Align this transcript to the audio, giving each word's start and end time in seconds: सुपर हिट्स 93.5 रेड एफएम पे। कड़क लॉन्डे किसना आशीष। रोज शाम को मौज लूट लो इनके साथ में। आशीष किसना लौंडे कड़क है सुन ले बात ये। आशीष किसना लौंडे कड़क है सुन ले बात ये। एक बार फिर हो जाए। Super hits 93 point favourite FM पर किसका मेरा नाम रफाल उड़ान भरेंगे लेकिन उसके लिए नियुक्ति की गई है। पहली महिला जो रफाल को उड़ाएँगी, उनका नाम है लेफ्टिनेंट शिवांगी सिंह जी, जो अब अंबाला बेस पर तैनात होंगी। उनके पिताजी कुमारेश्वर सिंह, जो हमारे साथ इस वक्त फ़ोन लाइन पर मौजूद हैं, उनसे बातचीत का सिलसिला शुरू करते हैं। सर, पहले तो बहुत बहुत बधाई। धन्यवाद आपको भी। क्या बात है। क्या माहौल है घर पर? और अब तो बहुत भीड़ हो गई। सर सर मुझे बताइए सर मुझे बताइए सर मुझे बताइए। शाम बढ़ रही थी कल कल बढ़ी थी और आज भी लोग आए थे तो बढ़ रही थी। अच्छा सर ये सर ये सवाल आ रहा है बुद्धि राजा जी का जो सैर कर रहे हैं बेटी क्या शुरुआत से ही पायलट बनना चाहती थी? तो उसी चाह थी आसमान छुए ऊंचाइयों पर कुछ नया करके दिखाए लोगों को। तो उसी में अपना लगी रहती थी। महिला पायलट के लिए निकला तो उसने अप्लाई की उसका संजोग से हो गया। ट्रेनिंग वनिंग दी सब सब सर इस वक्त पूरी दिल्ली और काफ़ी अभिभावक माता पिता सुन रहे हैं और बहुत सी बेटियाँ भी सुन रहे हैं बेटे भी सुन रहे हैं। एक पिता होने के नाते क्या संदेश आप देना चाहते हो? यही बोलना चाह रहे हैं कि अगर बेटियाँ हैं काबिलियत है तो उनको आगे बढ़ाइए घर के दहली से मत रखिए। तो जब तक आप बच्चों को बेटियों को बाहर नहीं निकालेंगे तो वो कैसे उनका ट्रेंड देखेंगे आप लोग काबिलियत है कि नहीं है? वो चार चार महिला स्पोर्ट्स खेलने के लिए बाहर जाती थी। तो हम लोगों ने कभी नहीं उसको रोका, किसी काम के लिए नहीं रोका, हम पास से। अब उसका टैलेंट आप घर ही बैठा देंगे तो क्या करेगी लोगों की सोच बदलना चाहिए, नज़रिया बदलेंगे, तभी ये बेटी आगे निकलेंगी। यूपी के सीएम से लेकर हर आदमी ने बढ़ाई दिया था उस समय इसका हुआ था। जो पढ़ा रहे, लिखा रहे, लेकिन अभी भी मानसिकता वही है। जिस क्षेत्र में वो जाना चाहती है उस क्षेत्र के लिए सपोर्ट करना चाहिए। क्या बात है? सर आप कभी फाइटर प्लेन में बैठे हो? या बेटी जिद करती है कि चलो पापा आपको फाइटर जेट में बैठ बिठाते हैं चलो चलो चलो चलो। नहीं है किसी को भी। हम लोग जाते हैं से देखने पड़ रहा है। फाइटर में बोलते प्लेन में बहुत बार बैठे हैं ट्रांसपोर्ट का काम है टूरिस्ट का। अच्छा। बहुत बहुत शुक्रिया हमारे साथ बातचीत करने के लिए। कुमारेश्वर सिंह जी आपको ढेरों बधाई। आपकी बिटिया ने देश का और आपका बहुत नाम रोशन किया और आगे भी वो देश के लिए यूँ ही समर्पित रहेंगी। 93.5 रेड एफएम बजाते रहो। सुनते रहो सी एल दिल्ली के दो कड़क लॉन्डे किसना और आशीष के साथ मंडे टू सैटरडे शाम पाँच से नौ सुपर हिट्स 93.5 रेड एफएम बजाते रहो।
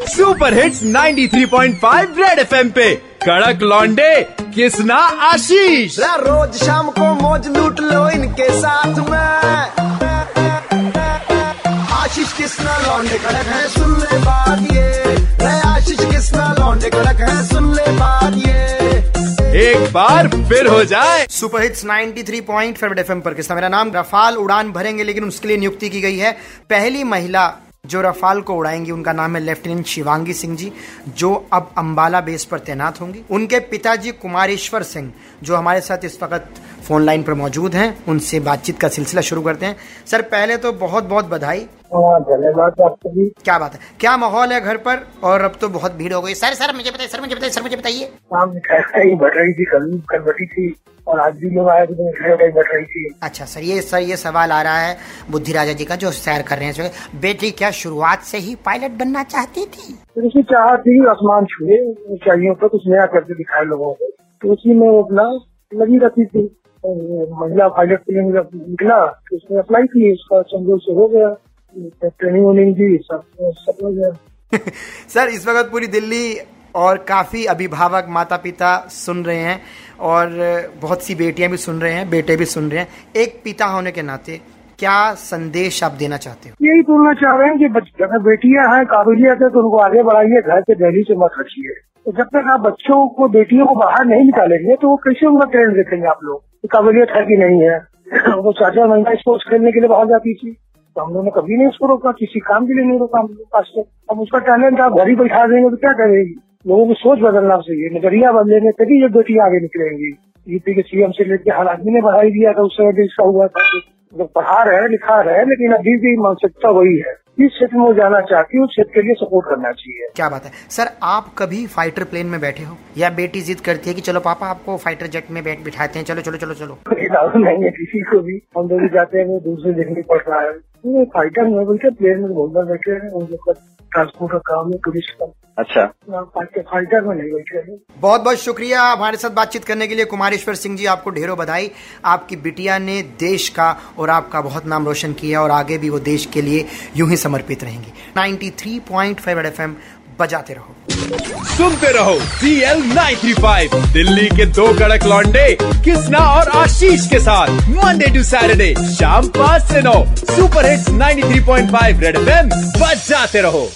सुपर 0.00 0.54
हिट्स 0.54 0.82
93.5 0.84 2.18
रेड 2.18 2.38
एफएम 2.38 2.70
पे। 2.70 2.94
कड़क 3.24 3.62
लॉन्डे 3.62 4.14
किसना 4.54 4.96
आशीष। 5.24 5.98
रोज 5.98 6.56
शाम 6.56 6.90
को 6.90 7.14
मौज 7.14 7.48
लूट 7.48 7.80
लो 7.80 8.08
इनके 8.10 8.48
साथ 8.60 8.98
में। 9.08 9.18
आशीष 11.94 12.32
किसना 12.32 12.78
लौंडे 12.78 13.18
कड़क 13.18 13.46
है 13.46 13.68
सुन 13.68 13.98
ले 14.00 14.18
बात 14.18 14.72
ये। 14.72 14.86
आशीष 15.66 16.04
किसना 16.04 16.54
लौंडे 16.58 16.90
कड़क 16.90 17.20
है 17.20 17.42
सुन 17.48 17.72
ले 17.74 17.90
बात 17.92 18.34
ये। 18.46 19.68
एक 19.68 19.92
बार 19.92 20.28
फिर 20.28 20.66
हो 20.66 20.82
जाए। 20.86 21.26
Super 21.30 21.62
hits 21.62 21.84
93 21.84 22.40
point 22.40 22.76
favourite 22.76 22.98
FM 22.98 23.20
पर 23.20 23.34
किसका 23.34 23.54
मेरा 23.54 23.68
नाम 23.68 23.92
रफाल 23.94 24.36
उड़ान 24.36 24.72
भरेंगे 24.72 25.04
लेकिन 25.04 25.24
उसके 25.24 25.48
लिए 25.48 25.56
नियुक्ति 25.56 25.88
की 25.88 26.00
गई 26.00 26.18
है। 26.18 26.32
पहली 26.70 27.04
महिला 27.04 27.46
जो 27.86 28.00
रफाल 28.00 28.40
को 28.40 28.54
उड़ाएँगी, 28.54 28.90
उनका 28.90 29.12
नाम 29.12 29.36
है 29.36 29.42
लेफ्टिनेंट 29.42 29.86
शिवांगी 29.86 30.32
सिंह 30.32 30.56
जी, 30.56 30.72
जो 31.08 31.48
अब 31.52 31.74
अंबाला 31.78 32.20
बेस 32.20 32.44
पर 32.44 32.58
तैनात 32.58 33.00
होंगी। 33.00 33.22
उनके 33.30 33.60
पिताजी 33.60 34.12
कुमारेश्वर 34.12 34.82
सिंह, 34.82 35.12
जो 35.42 35.56
हमारे 35.56 35.80
साथ 35.80 36.04
इस 36.04 36.22
वक्त 36.22 36.60
फ़ोन 36.88 37.02
लाइन 37.02 37.22
पर 37.22 37.34
मौजूद 37.34 37.74
हैं, 37.74 38.04
उनसे 38.04 38.40
बातचीत 38.40 38.78
का 38.78 38.88
सिलसिला 38.88 39.22
शुरू 39.22 39.42
करते 39.42 39.66
हैं। 39.66 39.76
सर, 40.06 40.22
पहले 40.22 40.56
तो 40.56 40.72
बहुत 40.72 41.04
बहुत 41.04 41.24
बधाई। 41.24 41.66
धन्यवाद 41.92 42.80
आपको 42.82 43.10
भी। 43.10 43.28
क्या 43.44 43.58
बात 43.58 43.74
है। 43.74 43.80
क्या 44.00 44.16
माहौल 44.16 44.52
है 44.52 44.60
घर 44.60 44.76
पर? 44.78 45.06
और 45.24 45.42
अब 45.42 45.56
तो 45.60 45.68
बहुत 45.68 45.92
भीड़ 45.92 46.12
हो 46.12 46.20
गई। 46.22 46.34
सर 46.34 46.54
सर 46.54 46.74
मुझे 46.76 46.90
बताइए 46.90 47.08
सर 47.08 47.20
मुझे 47.20 47.34
बताइए 47.34 47.50
सर 47.50 47.62
मुझे 47.62 47.76
बताइए। 47.76 48.06
शाम 48.06 49.16
बढ़ 49.18 49.34
रही 49.34 49.52
थी 49.52 49.64
कल 49.64 49.90
कल 50.10 50.18
बढ़ी 50.24 50.46
थी 50.46 50.74
और 51.06 51.20
आज 51.20 51.36
भी 51.36 51.50
लोग 51.50 51.68
आए 51.68 51.86
थे 51.86 51.94
तो 51.94 52.50
बढ़ 52.54 52.66
रही 52.66 52.84
थी। 52.84 53.08
अच्छा 53.22 53.44
सर 53.44 53.62
ये 53.62 53.80
सर 53.82 54.02
ये 54.02 54.16
सवाल 54.16 54.52
आ 54.52 54.60
रहा 54.62 54.78
है 54.78 54.96
बुद्धि 55.30 55.52
राजा 55.52 55.72
जी 55.72 55.84
का 55.84 55.96
जो 55.96 56.10
सैर 56.12 56.42
कर 56.42 56.58
रहे 56.58 56.68
हैं 56.68 56.90
बेटी 57.20 57.50
क्या 57.52 57.70
शुरुआत 57.80 58.22
से 58.24 58.38
ही 58.38 58.54
पायलट 58.66 58.98
बनना 58.98 59.22
चाहती 59.24 59.64
थी? 59.66 59.92
तो 60.16 60.26
उसी 60.26 60.42
चाह 60.44 60.76
थी 60.78 60.98
आसमान 61.06 61.46
छुए 61.46 61.80
ऊंचाइयों 62.12 62.54
पर 62.54 62.68
कुछ 62.68 62.82
नया 62.86 63.06
करके 63.06 63.34
दिखाए 63.34 63.64
लोगों 63.64 63.92
को। 63.92 64.10
तो 64.42 64.52
उसी 64.52 64.74
में 64.74 64.88
अपना 64.88 65.28
लगी 65.72 65.98
रहती 65.98 66.24
थी। 66.26 66.48
महिला 66.84 67.66
पायलट 67.68 68.00
के 68.00 68.12
लिए 68.12 68.22
निकला 68.22 69.04
तो 69.06 69.36
उसने 69.36 69.58
अप्लाई 69.58 69.86
की 69.86 70.12
उसका 70.12 70.40
संजोग 70.48 70.80
से 70.80 70.92
हो 70.94 71.06
गया। 71.08 71.28
ट्रेनिंग 71.76 72.46
वनिंग 72.46 72.74
दी 72.74 72.96
सब 72.96 73.22
सब 73.58 74.16
सर 75.08 75.28
इस 75.28 75.48
वक्त 75.48 75.70
पूरी 75.72 75.86
दिल्ली 75.86 76.38
और 76.74 76.96
काफ़ी 76.98 77.44
अभिभावक 77.44 78.06
माता 78.08 78.36
पिता 78.36 78.76
सुन 78.88 79.24
रहे 79.24 79.38
हैं 79.38 79.60
और 80.00 80.30
बहुत 80.82 81.02
सी 81.02 81.14
बेटियाँ 81.14 81.50
भी 81.50 81.56
सुन 81.56 81.80
रहे 81.80 81.92
हैं 81.92 82.10
बेटे 82.10 82.36
भी 82.36 82.44
सुन 82.44 82.70
रहे 82.70 82.80
हैं। 82.80 82.88
एक 83.16 83.40
पिता 83.44 83.66
होने 83.66 83.92
के 83.92 84.02
नाते 84.02 84.40
क्या 84.78 85.14
संदेश 85.14 85.82
आप 85.84 85.92
देना 85.92 86.16
चाहते 86.16 86.48
हो? 86.48 86.54
यही 86.62 86.80
बोलना 86.80 87.12
चाह 87.12 87.36
रहे 87.36 87.48
हैं 87.48 87.58
कि 87.58 87.64
अगर 88.04 88.18
बेटियाँ 88.18 88.76
हैं 88.76 88.86
काबिलियत 88.86 89.42
है 89.42 89.48
तो 89.48 89.62
उनको 89.62 89.76
आगे 89.76 90.02
बढ़ाइए 90.02 90.40
घर 90.40 90.60
के 90.60 90.74
दहली 90.74 91.02
से 91.02 91.14
मत 91.14 91.30
रखिए। 91.38 91.74
तो 92.04 92.12
जब 92.12 92.24
तक 92.24 92.50
आप 92.50 92.60
बच्चों 92.60 93.08
को 93.08 93.28
बेटियों 93.28 93.66
को 93.66 93.74
बाहर 93.74 94.04
नहीं 94.04 94.24
निकालेंगे 94.24 94.76
तो 94.76 94.88
वो 94.88 94.96
कैसे 94.96 95.26
उनका 95.26 95.50
ट्रेंड 95.50 95.74
देखेंगे 95.74 96.06
आप 96.06 96.20
लोग 96.24 96.68
काबिलियत 96.70 97.08
है 97.16 97.22
कि 97.22 97.36
नहीं 97.36 97.60
है? 97.62 97.78
वो 98.44 98.52
चार 98.52 98.70
चार 98.70 98.88
महिला 98.88 99.14
स्पोर्ट्स 99.14 99.50
खेलने 99.50 99.72
के 99.72 99.80
लिए 99.80 99.88
बाहर 99.88 100.06
जाती 100.06 100.34
थी। 100.34 100.56
तो 100.98 101.02
हम 101.02 101.12
लोगों 101.14 101.24
ने 101.24 101.30
कभी 101.30 101.56
नहीं 101.56 101.66
उसको 101.66 101.86
रोका, 101.86 102.12
किसी 102.12 102.40
काम 102.40 102.66
के 102.66 102.74
लिए 102.74 102.84
नहीं 102.84 102.98
रोका, 102.98 103.18
हम 103.18 103.26
पास 103.26 103.64
से। 103.74 103.80
अब 104.10 104.20
उसका 104.20 104.38
टैलेंट 104.38 104.80
आप 104.80 104.92
घर 104.92 105.08
ही 105.08 105.14
बैठा 105.14 105.46
देंगे 105.46 105.70
तो 105.70 105.76
क्या 105.76 105.92
करेगी 105.92 106.34
लोगों 106.66 106.86
की 106.86 106.94
सोच 106.94 107.18
बदलना 107.18 107.56
चाहिए, 107.56 107.90
नज़रिया 107.98 108.32
बदलेंगे, 108.32 108.70
तभी 108.70 109.02
ये 109.02 109.08
बेटी 109.08 109.38
आगे 109.38 109.60
निकलेंगी। 109.60 110.16
यूपी 110.46 110.74
के 110.74 110.82
सीएम 110.82 111.10
से 111.10 111.24
लेकर 111.24 111.56
हर 111.56 111.68
आदमी 111.68 111.92
ने 111.92 112.00
बढ़ाई 112.00 112.30
दिया 112.30 112.52
था 112.52 112.62
उस 112.62 112.76
समय 112.76 113.04
इसका 113.04 113.24
हुआ 113.24 113.46
था। 113.46 113.62
जो 114.18 114.24
पढ़ा 114.24 114.62
रहे, 114.62 114.88
लिखा 114.88 115.20
रहे, 115.20 115.44
लेकिन 115.44 115.72
अभी 115.72 115.96
भी 115.98 116.16
मानसिकता 116.16 116.70
वही 116.70 116.96
है। 116.98 117.14
जिस 117.40 117.52
क्षेत्र 117.52 117.76
में 117.76 117.84
वो 117.84 117.94
जाना 117.94 118.20
चाहती 118.20 118.56
है 118.56 118.62
उस 118.62 118.70
क्षेत्र 118.70 118.90
के 118.90 119.02
लिए 119.02 119.14
सपोर्ट 119.14 119.46
करना 119.46 119.72
चाहिए। 119.72 120.08
क्या 120.16 120.28
बात 120.28 120.44
है? 120.44 120.50
सर 120.70 120.84
आप 121.02 121.34
कभी 121.38 121.66
फाइटर 121.66 122.04
प्लेन 122.04 122.26
में 122.26 122.40
बैठे 122.40 122.62
हो? 122.62 122.76
या 122.96 123.10
बेटी 123.10 123.40
जिद 123.40 123.60
करती 123.60 123.88
है 123.88 123.94
कि 123.94 124.00
चलो 124.00 124.20
पापा 124.20 124.46
आपको 124.46 124.76
फाइटर 124.76 125.06
जेट 125.06 125.30
में 125.30 125.44
बैठ 125.44 125.64
बिठाते 125.64 125.98
हैं 125.98 126.06
चलो 126.06 126.20
चलो 126.20 126.36
चलो 126.36 126.54
चलो। 126.54 126.78
नहीं 127.36 127.64
है 127.64 127.70
किसी 127.70 128.00
को 128.00 128.20
भी। 128.20 128.42
हम 128.58 128.68
लोग 128.68 128.94
जाते 128.94 129.18
हैं 129.18 129.40
से 129.40 129.72
देखने 129.72 130.02
पड़ 130.02 130.22
रहा 130.28 130.40
है। 130.40 130.52
फाइटर 131.04 131.44
में 131.44 131.64
बोलते 131.64 131.90
प्लेन 131.90 132.20
में 132.20 132.34
बहुत 132.34 132.50
बार 132.50 132.64
बैठे 132.64 132.90
हैं 132.90 133.10
ट्रांसपोर्ट 133.92 134.32
का 134.32 134.38
काम 134.38 134.72
है 134.72 134.78
टूरिस्ट 134.78 135.10
का। 135.10 135.26
अच्छा। 135.58 135.82
बहुत 138.00 138.20
बहुत 138.20 138.38
शुक्रिया 138.38 138.82
हमारे 138.82 139.16
साथ 139.16 139.30
बातचीत 139.30 139.64
करने 139.64 139.86
के 139.86 139.94
लिए। 139.94 140.04
कुमारेश्वर 140.04 140.54
सिंह 140.54 140.76
जी 140.76 140.86
आपको 140.86 141.10
ढेरों 141.10 141.36
बधाई। 141.38 141.70
आपकी 142.04 142.36
बिटिया 142.36 142.78
ने 142.78 143.00
देश 143.20 143.48
का 143.48 143.70
और 143.98 144.10
आपका 144.10 144.40
बहुत 144.40 144.66
नाम 144.66 144.86
रोशन 144.86 145.12
किया 145.12 145.40
और 145.42 145.50
आगे 145.50 145.78
भी 145.78 145.90
वो 145.90 145.98
देश 145.98 146.26
के 146.26 146.42
लिए 146.42 146.66
यूँ 146.96 147.08
ही 147.10 147.16
समर्पित 147.16 147.64
रहेंगी। 147.64 147.92
93.5 148.16 149.36
रेड 149.36 149.46
एफएम 149.46 149.74
बजाते 150.20 150.54
रहो। 150.54 150.74
सुनते 151.46 151.92
रहो 151.92 152.18
सी 152.20 152.54
एल 152.60 152.82
दिल्ली 153.92 154.28
के 154.36 154.46
दो 154.52 154.66
कड़क 154.78 155.04
लॉन्डे 155.04 155.46
किसना 155.84 156.18
और 156.18 156.48
आशीष 156.58 157.08
के 157.10 157.18
साथ 157.18 157.68
मंडे 157.68 158.14
टू 158.14 158.22
सैटरडे 158.22 158.74
शाम 158.94 159.28
पाँच 159.36 159.62
से 159.62 159.82
नौ 159.82 160.04
सुपर 160.14 160.70
हिट्स 160.70 160.88
93.5 160.94 162.02
रेड 162.02 162.16
एफएम 162.16 162.48
बजाते 162.80 163.40
रहो। 163.40 163.68